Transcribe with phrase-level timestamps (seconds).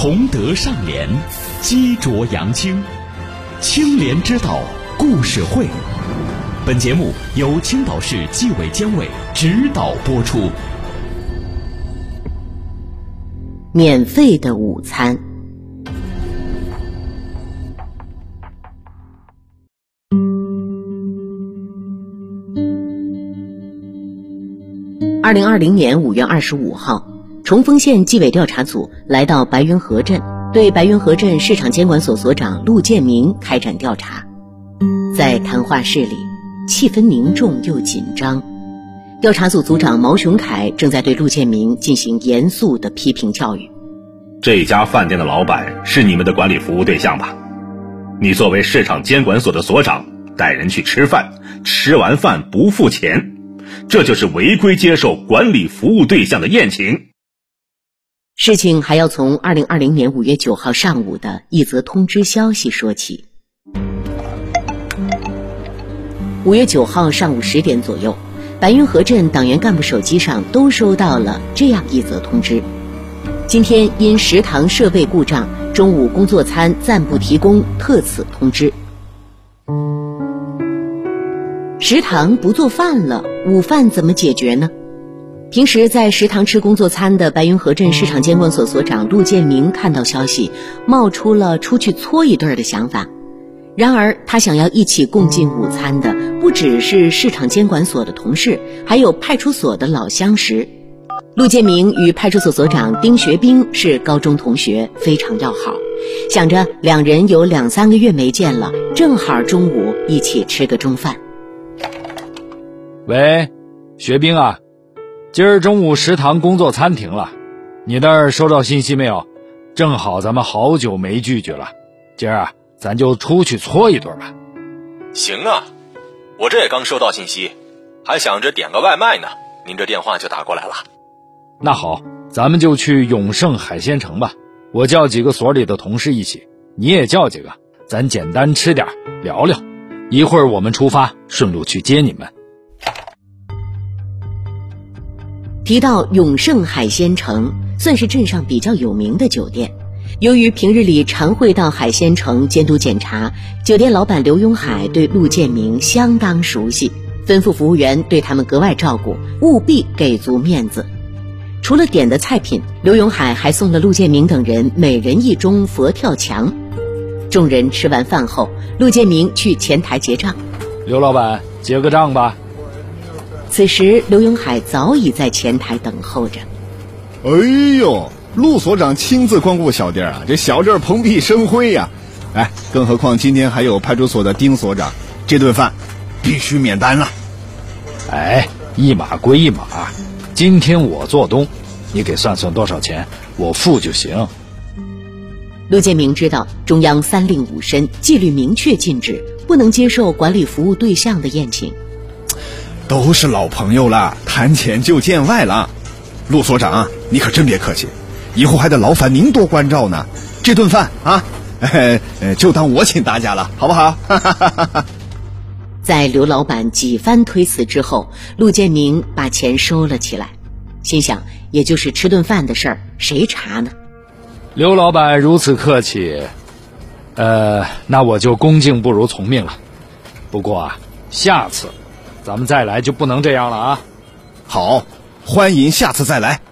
[0.00, 1.08] 崇德尚廉，
[1.60, 2.80] 积浊扬清，
[3.60, 4.60] 清廉之道
[4.96, 5.66] 故事会。
[6.64, 10.52] 本节目由青岛市纪委监委指导播出。
[13.72, 15.18] 免费的午餐。
[25.24, 27.07] 二零二零年五月二十五号，
[27.48, 30.20] 崇丰县纪委调查组来到白云河镇，
[30.52, 34.22] 对白云河镇市场监管所所长陆建明开展调查。
[35.16, 36.14] 在谈话室里，
[36.68, 38.42] 气氛凝重又紧张。
[39.22, 43.70] 调查组组长毛雄凯正在对陆建明进行严肃的批评教育。
[44.42, 47.34] 这家饭店的老板是你们的管理服务对象吧？
[48.20, 50.04] 你作为市场监管所的所长，
[50.36, 51.32] 带人去吃饭，
[51.64, 53.38] 吃完饭不付钱。
[53.88, 57.07] 这就是违规接受管理服务对象的宴请。
[58.40, 63.24] 事情还要从二零二零年五月九号上午的一则通知消息说起。
[66.44, 68.16] 五月九号上午十点左右，
[68.60, 72.62] 白云河镇党员干部手机上都收到了这样一则通知：
[73.48, 78.72] 今天因食堂设备故障，中午工作餐暂不提供，特此通知。
[81.80, 84.70] 食堂不做饭了，午饭怎么解决呢？
[85.50, 90.50] 平时在食堂吃工作餐的白云河镇市场监管所所长陆建明看到消息，
[90.86, 93.06] 冒出了出去搓一顿的想法。
[93.74, 100.68] 然而，他想要一起共进午餐的不只是市场监管所的同事，还有派出所的老相识。
[101.34, 105.74] 陆建明与派出所所长丁学兵是高中同学，非常要好。
[106.28, 111.16] 想着两人有两三个月没见了，正好中午一起吃个中饭。
[113.06, 113.48] 喂，
[113.96, 114.58] 学兵啊，
[115.30, 117.30] 今儿中午食堂工作餐停了，
[117.84, 119.26] 你那儿收到信息没有？
[119.74, 121.68] 正好咱们好久没聚聚了，
[122.16, 124.32] 今儿啊，咱就出去搓一顿吧。
[125.12, 125.64] 行啊，
[126.38, 127.52] 我这也刚收到信息，
[128.06, 129.28] 还想着点个外卖呢，
[129.66, 130.72] 您这电话就打过来了。
[131.60, 132.00] 那好，
[132.30, 134.32] 咱们就去永盛海鲜城吧。
[134.72, 137.52] 我叫几个所里的同事一起，你也叫几个，
[137.86, 138.86] 咱简单吃点，
[139.22, 139.58] 聊聊。
[140.10, 142.32] 一会儿我们出发，顺路去接你们。
[145.68, 149.70] 提到永盛海鲜城，算是镇上比较有名的酒店。
[150.18, 153.34] 由于平日里常会到海鲜城监督检查，
[153.66, 156.90] 酒店老板刘永海对陆建明相当熟悉，
[157.26, 160.86] 吩咐服务员对他们格外照顾，务必给足面子。
[161.60, 166.50] 除了点的菜品，刘永海还送了陆建明等人每人一盅佛跳墙。
[167.28, 170.34] 众人吃完饭后，陆建明去前台结账。
[170.86, 172.34] 刘老板，结个账吧。
[173.58, 176.38] 此时，刘永海早已在前台等候着。
[177.24, 181.90] 哎呦，陆所长亲自光顾小店啊，这小店蓬荜生辉呀！
[182.34, 184.92] 哎，更何况今天还有派出所的丁所长，
[185.26, 185.72] 这顿饭
[186.22, 187.08] 必须免单了。
[188.12, 188.46] 哎，
[188.76, 189.66] 一码归一码，
[190.34, 191.48] 今天我做东，
[191.92, 194.28] 你给算算多少钱，我付就行。
[195.68, 201.74] 陆建明知道中央三令五申，纪律明确禁止，不能接受管理服务对象的宴请。
[202.88, 205.68] 都是老朋友了，谈钱就见外了。
[206.28, 207.86] 陆所长，你可真别客气，
[208.34, 210.06] 以后还得劳烦您多关照呢。
[210.42, 211.22] 这顿饭啊，
[212.38, 213.94] 就当我请大家了，好不好？
[215.82, 220.30] 在刘老板几番推辞之后，陆建明把钱收了起来，
[220.82, 223.70] 心想，也就是吃顿饭的事儿，谁查呢？
[224.54, 226.22] 刘老板如此客气，
[227.16, 229.52] 呃，那我就恭敬不如从命了。
[230.30, 230.78] 不过啊，
[231.10, 231.68] 下次。
[232.28, 233.80] 咱们再来就不能这样了啊！
[234.46, 234.84] 好，
[235.24, 236.42] 欢迎下次再来。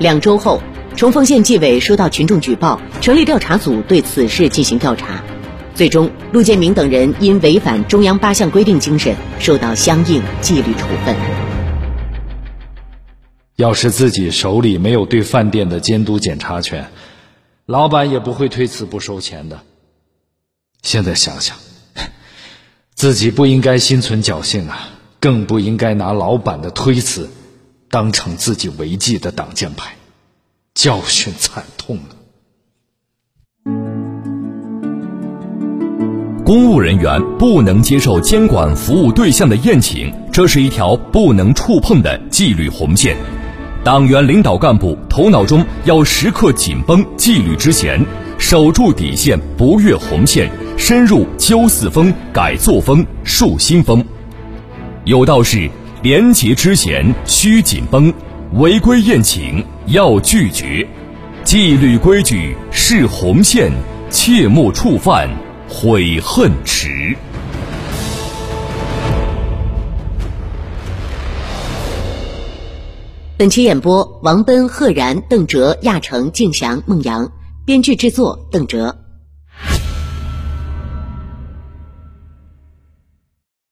[0.00, 0.60] 两周后，
[0.96, 5.22] 崇丰县纪委收到群众举报，成立调查组对此事进行调查。
[5.76, 11.14] 最终，陆建明等人因违反中央八项规定精神，受到相应纪律处分。
[13.54, 16.90] 要是自己手里没有对饭店的监督检查权，
[17.64, 19.60] 老板也不会推辞不收钱的。
[20.82, 21.56] 现在想想。
[22.98, 24.88] 自己不应该心存侥幸啊，
[25.20, 27.30] 更不应该拿老板的推辞
[27.88, 29.94] 当成自己违纪的挡箭牌，
[30.74, 32.10] 教训惨痛啊！
[36.44, 43.16] 公务人员不能接受监管服务对象的宴请，这是一条不能触碰的纪律红线。
[43.84, 48.04] 党员领导干部头脑中要时刻紧绷纪律之弦，
[48.40, 50.50] 守住底线，不越红线。
[50.78, 54.02] 深入纠四风，改作风，树新风。
[55.04, 55.68] 有道是：
[56.02, 58.14] 廉洁之弦须紧绷，
[58.54, 60.88] 违规宴请要拒绝，
[61.42, 63.70] 纪律规矩是红线，
[64.08, 65.28] 切莫触犯，
[65.68, 67.14] 悔恨迟。
[73.36, 77.30] 本期演播：王奔、贺然、邓哲、亚成、静祥、孟阳，
[77.66, 78.96] 编剧制作：邓哲。